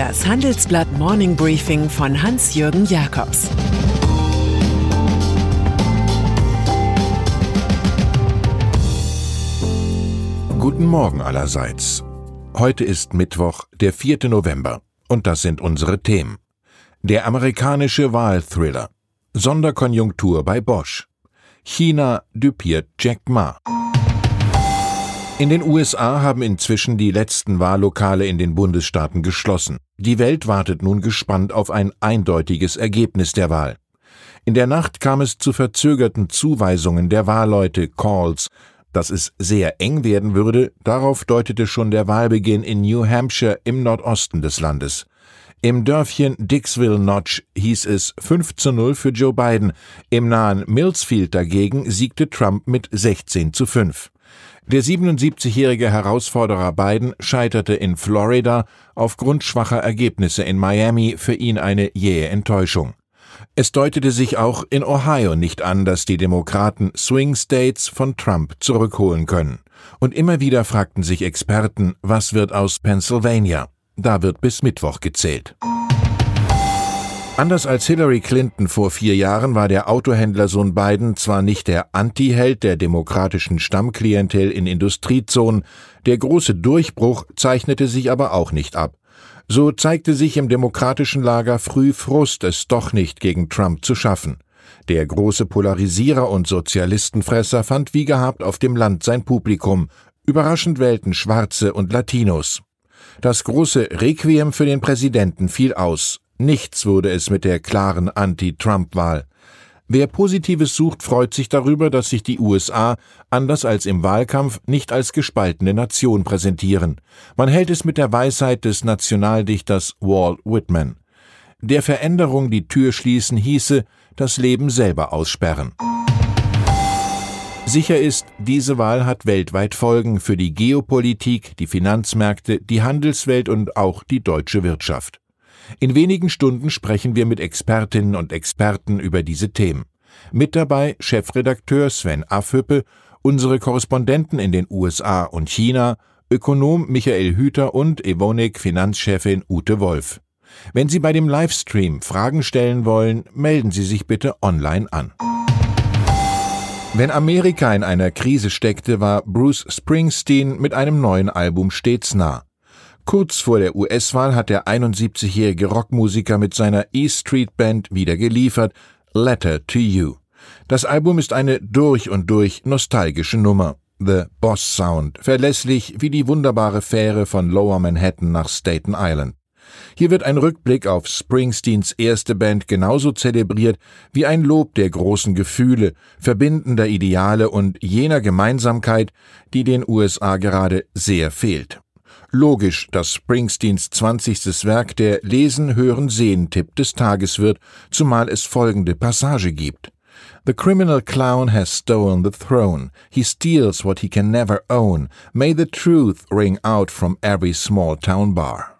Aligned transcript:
Das 0.00 0.26
Handelsblatt 0.26 0.90
Morning 0.96 1.36
Briefing 1.36 1.90
von 1.90 2.22
Hans-Jürgen 2.22 2.86
Jakobs 2.86 3.50
Guten 10.58 10.86
Morgen 10.86 11.20
allerseits. 11.20 12.02
Heute 12.56 12.82
ist 12.82 13.12
Mittwoch, 13.12 13.64
der 13.74 13.92
4. 13.92 14.30
November, 14.30 14.80
und 15.06 15.26
das 15.26 15.42
sind 15.42 15.60
unsere 15.60 16.02
Themen. 16.02 16.38
Der 17.02 17.26
amerikanische 17.26 18.14
Wahlthriller. 18.14 18.88
Sonderkonjunktur 19.34 20.46
bei 20.46 20.62
Bosch. 20.62 21.08
China 21.62 22.22
düpiert 22.32 22.88
Jack 22.98 23.28
Ma. 23.28 23.58
In 25.40 25.48
den 25.48 25.62
USA 25.62 26.20
haben 26.20 26.42
inzwischen 26.42 26.98
die 26.98 27.12
letzten 27.12 27.60
Wahllokale 27.60 28.26
in 28.26 28.36
den 28.36 28.54
Bundesstaaten 28.54 29.22
geschlossen. 29.22 29.78
Die 29.96 30.18
Welt 30.18 30.46
wartet 30.46 30.82
nun 30.82 31.00
gespannt 31.00 31.50
auf 31.50 31.70
ein 31.70 31.92
eindeutiges 31.98 32.76
Ergebnis 32.76 33.32
der 33.32 33.48
Wahl. 33.48 33.76
In 34.44 34.52
der 34.52 34.66
Nacht 34.66 35.00
kam 35.00 35.22
es 35.22 35.38
zu 35.38 35.54
verzögerten 35.54 36.28
Zuweisungen 36.28 37.08
der 37.08 37.26
Wahlleute 37.26 37.88
Calls. 37.88 38.48
Dass 38.92 39.08
es 39.08 39.32
sehr 39.38 39.80
eng 39.80 40.04
werden 40.04 40.34
würde, 40.34 40.74
darauf 40.84 41.24
deutete 41.24 41.66
schon 41.66 41.90
der 41.90 42.06
Wahlbeginn 42.06 42.62
in 42.62 42.82
New 42.82 43.06
Hampshire 43.06 43.60
im 43.64 43.82
Nordosten 43.82 44.42
des 44.42 44.60
Landes. 44.60 45.06
Im 45.62 45.86
Dörfchen 45.86 46.36
Dixville 46.36 46.98
Notch 46.98 47.44
hieß 47.56 47.86
es 47.86 48.12
5 48.20 48.56
zu 48.56 48.72
0 48.72 48.94
für 48.94 49.08
Joe 49.08 49.32
Biden. 49.32 49.72
Im 50.10 50.28
nahen 50.28 50.64
Millsfield 50.66 51.34
dagegen 51.34 51.90
siegte 51.90 52.28
Trump 52.28 52.66
mit 52.66 52.90
16 52.92 53.54
zu 53.54 53.64
5. 53.64 54.10
Der 54.72 54.84
77-jährige 54.84 55.90
Herausforderer 55.90 56.70
Biden 56.70 57.12
scheiterte 57.18 57.74
in 57.74 57.96
Florida 57.96 58.66
aufgrund 58.94 59.42
schwacher 59.42 59.78
Ergebnisse 59.78 60.44
in 60.44 60.58
Miami 60.58 61.16
für 61.18 61.34
ihn 61.34 61.58
eine 61.58 61.90
jähe 61.94 62.28
Enttäuschung. 62.28 62.94
Es 63.56 63.72
deutete 63.72 64.12
sich 64.12 64.38
auch 64.38 64.62
in 64.70 64.84
Ohio 64.84 65.34
nicht 65.34 65.60
an, 65.60 65.84
dass 65.84 66.04
die 66.04 66.18
Demokraten 66.18 66.92
Swing 66.96 67.34
States 67.34 67.88
von 67.88 68.16
Trump 68.16 68.54
zurückholen 68.60 69.26
können. 69.26 69.58
Und 69.98 70.14
immer 70.14 70.38
wieder 70.38 70.64
fragten 70.64 71.02
sich 71.02 71.22
Experten, 71.22 71.96
was 72.00 72.32
wird 72.32 72.52
aus 72.52 72.78
Pennsylvania? 72.78 73.66
Da 73.96 74.22
wird 74.22 74.40
bis 74.40 74.62
Mittwoch 74.62 75.00
gezählt. 75.00 75.56
Anders 77.40 77.66
als 77.66 77.86
Hillary 77.86 78.20
Clinton 78.20 78.68
vor 78.68 78.90
vier 78.90 79.16
Jahren 79.16 79.54
war 79.54 79.66
der 79.66 79.88
Autohändlersohn 79.88 80.74
Biden 80.74 81.16
zwar 81.16 81.40
nicht 81.40 81.68
der 81.68 81.94
Anti-Held 81.94 82.62
der 82.62 82.76
demokratischen 82.76 83.58
Stammklientel 83.58 84.50
in 84.50 84.66
Industriezonen, 84.66 85.64
der 86.04 86.18
große 86.18 86.54
Durchbruch 86.54 87.24
zeichnete 87.36 87.88
sich 87.88 88.10
aber 88.10 88.34
auch 88.34 88.52
nicht 88.52 88.76
ab. 88.76 88.98
So 89.48 89.72
zeigte 89.72 90.12
sich 90.12 90.36
im 90.36 90.50
demokratischen 90.50 91.22
Lager 91.22 91.58
früh 91.58 91.94
Frust, 91.94 92.44
es 92.44 92.68
doch 92.68 92.92
nicht 92.92 93.20
gegen 93.20 93.48
Trump 93.48 93.86
zu 93.86 93.94
schaffen. 93.94 94.36
Der 94.90 95.06
große 95.06 95.46
Polarisierer 95.46 96.28
und 96.28 96.46
Sozialistenfresser 96.46 97.64
fand 97.64 97.94
wie 97.94 98.04
gehabt 98.04 98.42
auf 98.42 98.58
dem 98.58 98.76
Land 98.76 99.02
sein 99.02 99.24
Publikum. 99.24 99.88
Überraschend 100.26 100.78
wählten 100.78 101.14
Schwarze 101.14 101.72
und 101.72 101.90
Latinos. 101.90 102.60
Das 103.22 103.44
große 103.44 103.88
Requiem 103.92 104.52
für 104.52 104.66
den 104.66 104.82
Präsidenten 104.82 105.48
fiel 105.48 105.72
aus. 105.72 106.19
Nichts 106.40 106.86
wurde 106.86 107.10
es 107.10 107.28
mit 107.28 107.44
der 107.44 107.60
klaren 107.60 108.08
Anti-Trump-Wahl. 108.08 109.26
Wer 109.88 110.06
Positives 110.06 110.74
sucht, 110.74 111.02
freut 111.02 111.34
sich 111.34 111.50
darüber, 111.50 111.90
dass 111.90 112.08
sich 112.08 112.22
die 112.22 112.38
USA, 112.38 112.96
anders 113.28 113.66
als 113.66 113.84
im 113.84 114.02
Wahlkampf, 114.02 114.58
nicht 114.64 114.90
als 114.90 115.12
gespaltene 115.12 115.74
Nation 115.74 116.24
präsentieren. 116.24 116.98
Man 117.36 117.50
hält 117.50 117.68
es 117.68 117.84
mit 117.84 117.98
der 117.98 118.10
Weisheit 118.10 118.64
des 118.64 118.84
Nationaldichters 118.84 119.96
Walt 120.00 120.38
Whitman. 120.46 120.96
Der 121.60 121.82
Veränderung 121.82 122.50
die 122.50 122.66
Tür 122.66 122.92
schließen 122.92 123.36
hieße, 123.36 123.84
das 124.16 124.38
Leben 124.38 124.70
selber 124.70 125.12
aussperren. 125.12 125.72
Sicher 127.66 128.00
ist, 128.00 128.24
diese 128.38 128.78
Wahl 128.78 129.04
hat 129.04 129.26
weltweit 129.26 129.74
Folgen 129.74 130.20
für 130.20 130.38
die 130.38 130.54
Geopolitik, 130.54 131.54
die 131.58 131.66
Finanzmärkte, 131.66 132.60
die 132.62 132.80
Handelswelt 132.80 133.50
und 133.50 133.76
auch 133.76 134.04
die 134.04 134.24
deutsche 134.24 134.62
Wirtschaft. 134.62 135.19
In 135.78 135.94
wenigen 135.94 136.28
Stunden 136.28 136.70
sprechen 136.70 137.14
wir 137.16 137.26
mit 137.26 137.40
Expertinnen 137.40 138.16
und 138.16 138.32
Experten 138.32 138.98
über 138.98 139.22
diese 139.22 139.52
Themen. 139.52 139.84
Mit 140.32 140.56
dabei 140.56 140.96
Chefredakteur 140.98 141.90
Sven 141.90 142.24
Afhüppe, 142.24 142.84
unsere 143.22 143.58
Korrespondenten 143.58 144.38
in 144.38 144.52
den 144.52 144.66
USA 144.68 145.24
und 145.24 145.48
China, 145.48 145.96
Ökonom 146.30 146.86
Michael 146.88 147.36
Hüter 147.36 147.74
und 147.74 148.04
Evonik 148.04 148.58
Finanzchefin 148.58 149.44
Ute 149.48 149.80
Wolf. 149.80 150.20
Wenn 150.72 150.88
Sie 150.88 150.98
bei 150.98 151.12
dem 151.12 151.28
Livestream 151.28 152.02
Fragen 152.02 152.42
stellen 152.42 152.84
wollen, 152.84 153.24
melden 153.32 153.70
Sie 153.70 153.84
sich 153.84 154.06
bitte 154.06 154.34
online 154.42 154.86
an. 154.92 155.12
Wenn 156.94 157.10
Amerika 157.10 157.72
in 157.72 157.84
einer 157.84 158.10
Krise 158.10 158.50
steckte, 158.50 159.00
war 159.00 159.22
Bruce 159.24 159.64
Springsteen 159.68 160.60
mit 160.60 160.74
einem 160.74 161.00
neuen 161.00 161.30
Album 161.30 161.70
stets 161.70 162.14
nah. 162.14 162.42
Kurz 163.04 163.40
vor 163.40 163.58
der 163.58 163.74
US-Wahl 163.74 164.34
hat 164.34 164.50
der 164.50 164.66
71-jährige 164.66 165.66
Rockmusiker 165.66 166.38
mit 166.38 166.54
seiner 166.54 166.86
E 166.92 167.08
Street 167.08 167.56
Band 167.56 167.88
wieder 167.90 168.16
geliefert, 168.16 168.72
Letter 169.12 169.66
to 169.66 169.78
You. 169.78 170.14
Das 170.68 170.84
Album 170.84 171.18
ist 171.18 171.32
eine 171.32 171.60
durch 171.60 172.10
und 172.10 172.30
durch 172.30 172.62
nostalgische 172.64 173.38
Nummer. 173.38 173.76
The 173.98 174.24
Boss 174.40 174.76
Sound, 174.76 175.18
verlässlich 175.20 175.96
wie 175.98 176.08
die 176.08 176.26
wunderbare 176.26 176.80
Fähre 176.80 177.26
von 177.26 177.50
Lower 177.50 177.78
Manhattan 177.80 178.32
nach 178.32 178.48
Staten 178.48 178.94
Island. 178.96 179.34
Hier 179.94 180.10
wird 180.10 180.22
ein 180.22 180.38
Rückblick 180.38 180.86
auf 180.86 181.06
Springsteens 181.06 181.92
erste 181.92 182.34
Band 182.34 182.66
genauso 182.66 183.12
zelebriert 183.12 183.78
wie 184.12 184.26
ein 184.26 184.42
Lob 184.42 184.74
der 184.74 184.88
großen 184.88 185.34
Gefühle, 185.34 185.92
verbindender 186.18 186.86
Ideale 186.86 187.50
und 187.50 187.82
jener 187.82 188.20
Gemeinsamkeit, 188.20 189.12
die 189.52 189.64
den 189.64 189.84
USA 189.86 190.38
gerade 190.38 190.86
sehr 190.94 191.30
fehlt. 191.30 191.80
Logisch, 192.30 192.88
dass 192.90 193.12
Springsteens 193.12 193.90
20. 193.90 194.64
Werk 194.64 194.96
der 194.96 195.20
Lesen, 195.22 195.74
Hören, 195.74 196.08
Sehen-Tipp 196.08 196.76
des 196.76 196.92
Tages 196.92 197.38
wird, 197.38 197.58
zumal 197.90 198.28
es 198.28 198.44
folgende 198.44 198.94
Passage 198.94 199.52
gibt. 199.52 199.90
The 200.46 200.54
criminal 200.54 201.00
clown 201.00 201.48
has 201.48 201.70
stolen 201.70 202.22
the 202.24 202.30
throne. 202.30 202.90
He 203.10 203.22
steals 203.22 203.84
what 203.84 204.00
he 204.00 204.08
can 204.08 204.30
never 204.30 204.62
own. 204.68 205.08
May 205.32 205.52
the 205.52 205.66
truth 205.66 206.24
ring 206.30 206.58
out 206.64 206.90
from 206.90 207.18
every 207.22 207.52
small 207.52 207.96
town 207.96 208.34
bar. 208.34 208.74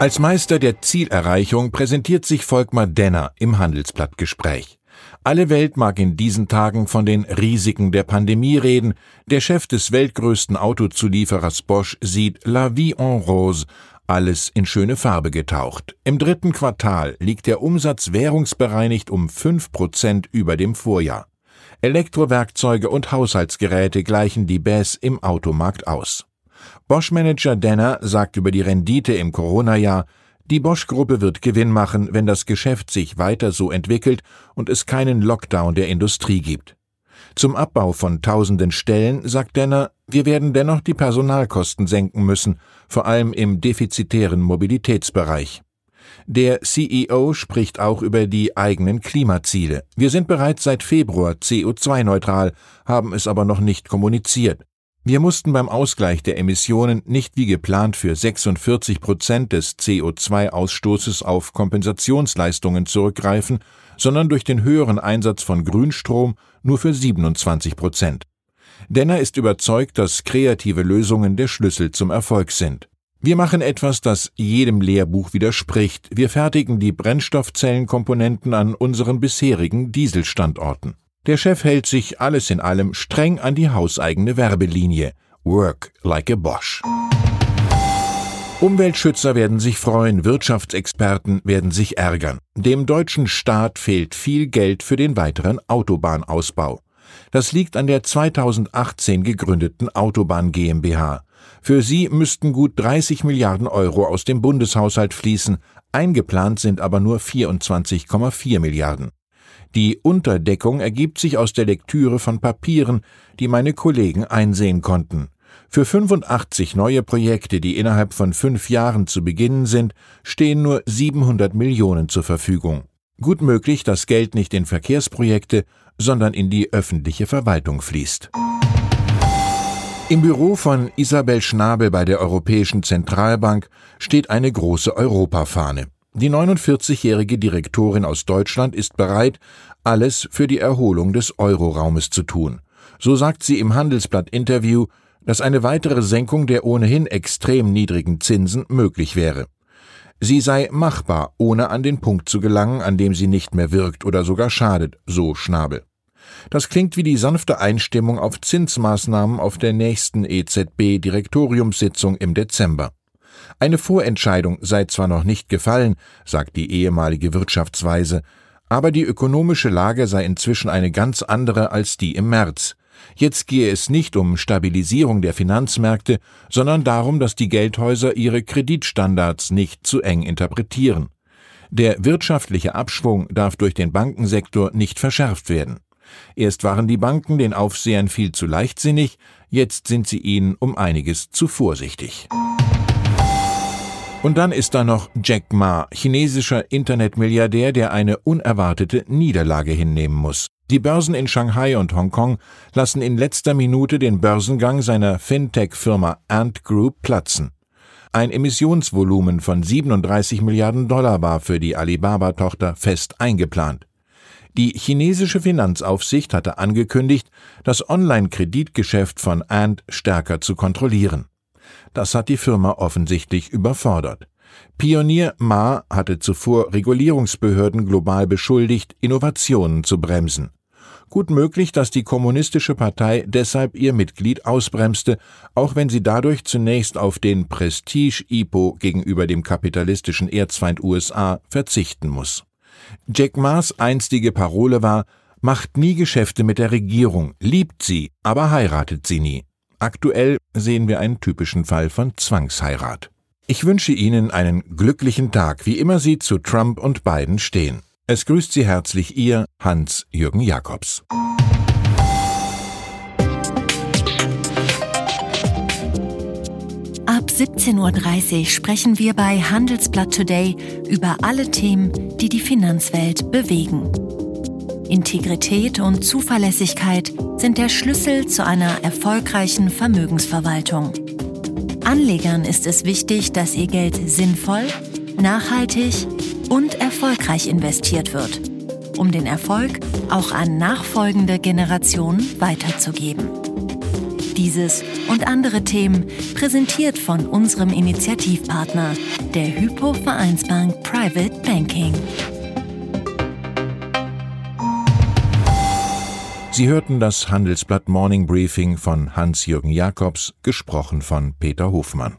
Als 0.00 0.20
Meister 0.20 0.60
der 0.60 0.80
Zielerreichung 0.80 1.72
präsentiert 1.72 2.24
sich 2.24 2.44
Volkmar 2.44 2.86
Denner 2.86 3.32
im 3.38 3.58
Handelsblattgespräch. 3.58 4.78
Alle 5.24 5.50
Welt 5.50 5.76
mag 5.76 5.98
in 5.98 6.16
diesen 6.16 6.48
Tagen 6.48 6.86
von 6.86 7.04
den 7.04 7.24
Risiken 7.24 7.92
der 7.92 8.04
Pandemie 8.04 8.56
reden. 8.56 8.94
Der 9.26 9.40
Chef 9.40 9.66
des 9.66 9.92
weltgrößten 9.92 10.56
Autozulieferers 10.56 11.62
Bosch 11.62 11.96
sieht 12.00 12.46
La 12.46 12.76
vie 12.76 12.94
en 12.96 13.18
rose, 13.20 13.66
alles 14.06 14.48
in 14.48 14.64
schöne 14.64 14.96
Farbe 14.96 15.30
getaucht. 15.30 15.94
Im 16.04 16.18
dritten 16.18 16.52
Quartal 16.52 17.16
liegt 17.20 17.46
der 17.46 17.62
Umsatz 17.62 18.12
währungsbereinigt 18.12 19.10
um 19.10 19.28
fünf 19.28 19.70
Prozent 19.70 20.28
über 20.32 20.56
dem 20.56 20.74
Vorjahr. 20.74 21.26
Elektrowerkzeuge 21.82 22.88
und 22.88 23.12
Haushaltsgeräte 23.12 24.02
gleichen 24.02 24.46
die 24.46 24.58
Bass 24.58 24.94
im 24.94 25.22
Automarkt 25.22 25.86
aus. 25.86 26.24
Bosch-Manager 26.88 27.54
Denner 27.54 27.98
sagt 28.00 28.36
über 28.36 28.50
die 28.50 28.62
Rendite 28.62 29.12
im 29.12 29.30
Corona-Jahr, 29.30 30.06
die 30.50 30.60
Bosch-Gruppe 30.60 31.20
wird 31.20 31.42
Gewinn 31.42 31.70
machen, 31.70 32.08
wenn 32.12 32.26
das 32.26 32.46
Geschäft 32.46 32.90
sich 32.90 33.18
weiter 33.18 33.52
so 33.52 33.70
entwickelt 33.70 34.22
und 34.54 34.68
es 34.68 34.86
keinen 34.86 35.20
Lockdown 35.20 35.74
der 35.74 35.88
Industrie 35.88 36.40
gibt. 36.40 36.76
Zum 37.34 37.54
Abbau 37.54 37.92
von 37.92 38.22
tausenden 38.22 38.70
Stellen 38.70 39.28
sagt 39.28 39.56
Denner, 39.56 39.90
wir 40.06 40.24
werden 40.24 40.52
dennoch 40.52 40.80
die 40.80 40.94
Personalkosten 40.94 41.86
senken 41.86 42.24
müssen, 42.24 42.58
vor 42.88 43.06
allem 43.06 43.32
im 43.32 43.60
defizitären 43.60 44.40
Mobilitätsbereich. 44.40 45.62
Der 46.26 46.62
CEO 46.62 47.34
spricht 47.34 47.80
auch 47.80 48.02
über 48.02 48.26
die 48.26 48.56
eigenen 48.56 49.00
Klimaziele. 49.00 49.84
Wir 49.96 50.10
sind 50.10 50.26
bereits 50.26 50.64
seit 50.64 50.82
Februar 50.82 51.32
CO2-neutral, 51.32 52.52
haben 52.86 53.12
es 53.12 53.26
aber 53.26 53.44
noch 53.44 53.60
nicht 53.60 53.88
kommuniziert. 53.88 54.64
Wir 55.08 55.20
mussten 55.20 55.54
beim 55.54 55.70
Ausgleich 55.70 56.22
der 56.22 56.36
Emissionen 56.36 57.00
nicht 57.06 57.38
wie 57.38 57.46
geplant 57.46 57.96
für 57.96 58.14
46 58.14 59.00
Prozent 59.00 59.54
des 59.54 59.78
CO2-Ausstoßes 59.78 61.22
auf 61.22 61.54
Kompensationsleistungen 61.54 62.84
zurückgreifen, 62.84 63.60
sondern 63.96 64.28
durch 64.28 64.44
den 64.44 64.64
höheren 64.64 64.98
Einsatz 64.98 65.42
von 65.42 65.64
Grünstrom 65.64 66.34
nur 66.62 66.76
für 66.76 66.92
27 66.92 67.74
Prozent. 67.74 68.24
Denner 68.90 69.18
ist 69.18 69.38
überzeugt, 69.38 69.96
dass 69.96 70.24
kreative 70.24 70.82
Lösungen 70.82 71.36
der 71.36 71.48
Schlüssel 71.48 71.90
zum 71.90 72.10
Erfolg 72.10 72.50
sind. 72.50 72.90
Wir 73.18 73.34
machen 73.34 73.62
etwas, 73.62 74.02
das 74.02 74.30
jedem 74.34 74.82
Lehrbuch 74.82 75.32
widerspricht. 75.32 76.10
Wir 76.12 76.28
fertigen 76.28 76.80
die 76.80 76.92
Brennstoffzellenkomponenten 76.92 78.52
an 78.52 78.74
unseren 78.74 79.20
bisherigen 79.20 79.90
Dieselstandorten. 79.90 80.96
Der 81.26 81.36
Chef 81.36 81.64
hält 81.64 81.86
sich 81.86 82.20
alles 82.20 82.50
in 82.50 82.60
allem 82.60 82.94
streng 82.94 83.38
an 83.38 83.54
die 83.54 83.68
hauseigene 83.68 84.36
Werbelinie. 84.36 85.12
Work 85.44 85.92
like 86.02 86.30
a 86.30 86.36
Bosch. 86.36 86.82
Umweltschützer 88.60 89.34
werden 89.34 89.60
sich 89.60 89.78
freuen, 89.78 90.24
Wirtschaftsexperten 90.24 91.40
werden 91.44 91.70
sich 91.70 91.96
ärgern. 91.96 92.38
Dem 92.56 92.86
deutschen 92.86 93.28
Staat 93.28 93.78
fehlt 93.78 94.14
viel 94.16 94.48
Geld 94.48 94.82
für 94.82 94.96
den 94.96 95.16
weiteren 95.16 95.60
Autobahnausbau. 95.68 96.80
Das 97.30 97.52
liegt 97.52 97.76
an 97.76 97.86
der 97.86 98.02
2018 98.02 99.22
gegründeten 99.22 99.88
Autobahn 99.90 100.50
GmbH. 100.50 101.22
Für 101.62 101.82
sie 101.82 102.08
müssten 102.08 102.52
gut 102.52 102.72
30 102.76 103.22
Milliarden 103.22 103.66
Euro 103.66 104.06
aus 104.06 104.24
dem 104.24 104.42
Bundeshaushalt 104.42 105.14
fließen, 105.14 105.58
eingeplant 105.92 106.58
sind 106.58 106.80
aber 106.80 107.00
nur 107.00 107.18
24,4 107.18 108.58
Milliarden. 108.60 109.10
Die 109.74 109.98
Unterdeckung 110.02 110.80
ergibt 110.80 111.18
sich 111.18 111.36
aus 111.36 111.52
der 111.52 111.66
Lektüre 111.66 112.18
von 112.18 112.40
Papieren, 112.40 113.02
die 113.38 113.48
meine 113.48 113.74
Kollegen 113.74 114.24
einsehen 114.24 114.80
konnten. 114.80 115.28
Für 115.68 115.84
85 115.84 116.76
neue 116.76 117.02
Projekte, 117.02 117.60
die 117.60 117.76
innerhalb 117.76 118.14
von 118.14 118.32
fünf 118.32 118.70
Jahren 118.70 119.06
zu 119.06 119.22
beginnen 119.22 119.66
sind, 119.66 119.92
stehen 120.22 120.62
nur 120.62 120.82
700 120.86 121.54
Millionen 121.54 122.08
zur 122.08 122.22
Verfügung. 122.22 122.84
Gut 123.20 123.42
möglich, 123.42 123.84
dass 123.84 124.06
Geld 124.06 124.34
nicht 124.34 124.54
in 124.54 124.64
Verkehrsprojekte, 124.64 125.64
sondern 125.98 126.34
in 126.34 126.50
die 126.50 126.72
öffentliche 126.72 127.26
Verwaltung 127.26 127.82
fließt. 127.82 128.30
Im 130.08 130.22
Büro 130.22 130.56
von 130.56 130.90
Isabel 130.96 131.42
Schnabel 131.42 131.90
bei 131.90 132.06
der 132.06 132.20
Europäischen 132.20 132.82
Zentralbank 132.82 133.68
steht 133.98 134.30
eine 134.30 134.50
große 134.50 134.96
Europafahne. 134.96 135.88
Die 136.18 136.30
49-jährige 136.30 137.38
Direktorin 137.38 138.04
aus 138.04 138.24
Deutschland 138.24 138.74
ist 138.74 138.96
bereit, 138.96 139.38
alles 139.84 140.28
für 140.32 140.48
die 140.48 140.58
Erholung 140.58 141.12
des 141.12 141.38
Euroraumes 141.38 142.10
zu 142.10 142.24
tun. 142.24 142.60
So 142.98 143.14
sagt 143.14 143.44
sie 143.44 143.60
im 143.60 143.76
Handelsblatt-Interview, 143.76 144.86
dass 145.24 145.40
eine 145.40 145.62
weitere 145.62 146.02
Senkung 146.02 146.48
der 146.48 146.64
ohnehin 146.64 147.06
extrem 147.06 147.72
niedrigen 147.72 148.20
Zinsen 148.20 148.64
möglich 148.68 149.14
wäre. 149.14 149.46
Sie 150.20 150.40
sei 150.40 150.68
machbar, 150.72 151.34
ohne 151.38 151.70
an 151.70 151.84
den 151.84 151.98
Punkt 151.98 152.28
zu 152.28 152.40
gelangen, 152.40 152.82
an 152.82 152.96
dem 152.96 153.14
sie 153.14 153.28
nicht 153.28 153.54
mehr 153.54 153.70
wirkt 153.70 154.04
oder 154.04 154.24
sogar 154.24 154.50
schadet, 154.50 154.96
so 155.06 155.36
Schnabel. 155.36 155.84
Das 156.50 156.68
klingt 156.68 156.96
wie 156.96 157.04
die 157.04 157.16
sanfte 157.16 157.60
Einstimmung 157.60 158.18
auf 158.18 158.40
Zinsmaßnahmen 158.40 159.38
auf 159.38 159.56
der 159.56 159.72
nächsten 159.72 160.24
EZB-Direktoriumssitzung 160.24 162.16
im 162.16 162.34
Dezember. 162.34 162.90
Eine 163.58 163.78
Vorentscheidung 163.78 164.58
sei 164.60 164.84
zwar 164.84 165.08
noch 165.08 165.24
nicht 165.24 165.48
gefallen, 165.48 165.96
sagt 166.24 166.56
die 166.56 166.70
ehemalige 166.70 167.34
Wirtschaftsweise, 167.34 168.22
aber 168.68 168.90
die 168.90 169.02
ökonomische 169.02 169.68
Lage 169.68 170.06
sei 170.06 170.24
inzwischen 170.24 170.68
eine 170.68 170.90
ganz 170.90 171.22
andere 171.22 171.72
als 171.72 171.96
die 171.96 172.14
im 172.14 172.28
März. 172.28 172.76
Jetzt 173.16 173.46
gehe 173.46 173.70
es 173.70 173.90
nicht 173.90 174.16
um 174.16 174.36
Stabilisierung 174.36 175.22
der 175.22 175.32
Finanzmärkte, 175.32 176.18
sondern 176.50 176.84
darum, 176.84 177.20
dass 177.20 177.34
die 177.34 177.48
Geldhäuser 177.48 178.16
ihre 178.16 178.42
Kreditstandards 178.42 179.50
nicht 179.50 179.86
zu 179.86 180.02
eng 180.02 180.22
interpretieren. 180.22 181.08
Der 181.70 181.96
wirtschaftliche 182.04 182.74
Abschwung 182.74 183.28
darf 183.30 183.56
durch 183.56 183.74
den 183.74 183.92
Bankensektor 183.92 184.70
nicht 184.72 184.98
verschärft 184.98 185.48
werden. 185.48 185.80
Erst 186.34 186.64
waren 186.64 186.88
die 186.88 186.96
Banken 186.96 187.38
den 187.38 187.52
Aufsehern 187.52 188.08
viel 188.08 188.32
zu 188.32 188.46
leichtsinnig, 188.46 189.18
jetzt 189.50 189.88
sind 189.88 190.06
sie 190.06 190.18
ihnen 190.18 190.56
um 190.58 190.76
einiges 190.78 191.30
zu 191.30 191.46
vorsichtig. 191.46 192.28
Und 194.24 194.36
dann 194.36 194.50
ist 194.50 194.74
da 194.74 194.82
noch 194.82 195.10
Jack 195.22 195.52
Ma, 195.52 195.86
chinesischer 195.92 196.72
Internetmilliardär, 196.72 197.72
der 197.72 197.92
eine 197.92 198.18
unerwartete 198.18 199.04
Niederlage 199.06 199.70
hinnehmen 199.70 200.16
muss. 200.16 200.48
Die 200.72 200.80
Börsen 200.80 201.14
in 201.14 201.28
Shanghai 201.28 201.78
und 201.78 201.94
Hongkong 201.94 202.38
lassen 202.74 203.00
in 203.00 203.16
letzter 203.16 203.54
Minute 203.54 204.00
den 204.00 204.20
Börsengang 204.20 204.82
seiner 204.82 205.20
Fintech-Firma 205.20 206.18
Ant 206.26 206.64
Group 206.64 207.00
platzen. 207.02 207.52
Ein 208.12 208.32
Emissionsvolumen 208.32 209.38
von 209.38 209.62
37 209.62 210.42
Milliarden 210.42 210.88
Dollar 210.88 211.22
war 211.22 211.38
für 211.38 211.60
die 211.60 211.76
Alibaba-Tochter 211.76 212.74
fest 212.74 213.20
eingeplant. 213.20 213.86
Die 214.56 214.70
chinesische 214.70 215.40
Finanzaufsicht 215.40 216.34
hatte 216.34 216.58
angekündigt, 216.58 217.30
das 217.62 217.88
Online-Kreditgeschäft 217.88 219.20
von 219.20 219.42
Ant 219.42 219.84
stärker 219.88 220.40
zu 220.40 220.56
kontrollieren. 220.56 221.26
Das 221.98 222.14
hat 222.14 222.28
die 222.28 222.36
Firma 222.36 222.70
offensichtlich 222.74 223.48
überfordert. 223.48 224.28
Pionier 224.78 225.34
Ma 225.38 225.82
hatte 225.90 226.20
zuvor 226.20 226.72
Regulierungsbehörden 226.72 227.86
global 227.86 228.28
beschuldigt, 228.28 228.94
Innovationen 229.00 229.82
zu 229.82 230.00
bremsen. 230.00 230.50
Gut 231.08 231.28
möglich, 231.28 231.72
dass 231.72 231.90
die 231.90 232.04
Kommunistische 232.04 232.76
Partei 232.76 233.24
deshalb 233.26 233.74
ihr 233.74 233.92
Mitglied 233.92 234.46
ausbremste, 234.46 235.18
auch 235.56 235.74
wenn 235.74 235.88
sie 235.88 236.00
dadurch 236.00 236.44
zunächst 236.44 236.96
auf 236.96 237.18
den 237.18 237.48
Prestige-IPO 237.48 238.76
gegenüber 238.78 239.26
dem 239.26 239.42
kapitalistischen 239.42 240.28
Erzfeind 240.28 240.84
USA 240.84 241.40
verzichten 241.50 242.06
muss. 242.06 242.44
Jack 243.12 243.36
Ma's 243.36 243.76
einstige 243.80 244.30
Parole 244.30 244.84
war, 244.84 245.04
macht 245.40 245.76
nie 245.76 245.96
Geschäfte 245.96 246.44
mit 246.44 246.58
der 246.58 246.70
Regierung, 246.70 247.34
liebt 247.40 247.82
sie, 247.82 248.12
aber 248.22 248.52
heiratet 248.52 249.04
sie 249.04 249.18
nie. 249.18 249.47
Aktuell 249.80 250.38
sehen 250.54 250.88
wir 250.88 250.98
einen 250.98 251.20
typischen 251.20 251.64
Fall 251.64 251.88
von 251.88 252.12
Zwangsheirat. 252.16 253.10
Ich 253.46 253.64
wünsche 253.64 253.92
Ihnen 253.92 254.32
einen 254.32 254.76
glücklichen 254.76 255.30
Tag, 255.30 255.66
wie 255.66 255.78
immer 255.78 256.00
Sie 256.00 256.18
zu 256.18 256.38
Trump 256.38 256.80
und 256.80 257.04
Biden 257.04 257.38
stehen. 257.38 257.82
Es 258.08 258.26
grüßt 258.26 258.52
Sie 258.52 258.66
herzlich 258.66 259.16
Ihr 259.16 259.46
Hans-Jürgen 259.60 260.40
Jakobs. 260.40 261.04
Ab 267.06 267.30
17.30 267.30 268.40
Uhr 268.40 268.46
sprechen 268.46 268.98
wir 268.98 269.14
bei 269.14 269.40
Handelsblatt 269.40 270.12
Today 270.12 270.56
über 270.88 271.18
alle 271.22 271.52
Themen, 271.52 272.18
die 272.18 272.28
die 272.28 272.40
Finanzwelt 272.40 273.30
bewegen. 273.30 273.92
Integrität 274.88 275.80
und 275.80 276.04
Zuverlässigkeit 276.04 277.12
sind 277.36 277.58
der 277.58 277.68
Schlüssel 277.68 278.26
zu 278.26 278.44
einer 278.44 278.82
erfolgreichen 278.82 279.68
Vermögensverwaltung. 279.70 280.92
Anlegern 281.84 282.44
ist 282.44 282.66
es 282.66 282.84
wichtig, 282.84 283.32
dass 283.32 283.54
ihr 283.54 283.66
Geld 283.66 283.96
sinnvoll, 284.08 284.64
nachhaltig 285.20 285.94
und 286.48 286.74
erfolgreich 286.80 287.46
investiert 287.48 288.12
wird, 288.14 288.40
um 288.98 289.10
den 289.12 289.26
Erfolg 289.26 289.80
auch 290.10 290.32
an 290.32 290.58
nachfolgende 290.58 291.38
Generationen 291.38 292.40
weiterzugeben. 292.40 293.28
Dieses 294.36 294.82
und 295.08 295.26
andere 295.26 295.64
Themen 295.64 296.06
präsentiert 296.34 296.96
von 296.98 297.26
unserem 297.26 297.70
Initiativpartner, 297.70 298.94
der 299.34 299.60
Hypo 299.60 299.92
Vereinsbank 299.92 300.82
Private 300.82 301.40
Banking. 301.44 301.92
Sie 306.58 306.66
hörten 306.66 306.98
das 306.98 307.30
Handelsblatt 307.30 307.88
Morning 307.88 308.26
Briefing 308.26 308.78
von 308.78 309.14
Hans-Jürgen 309.14 309.70
Jakobs, 309.70 310.34
gesprochen 310.42 311.02
von 311.02 311.34
Peter 311.38 311.70
Hofmann. 311.70 312.16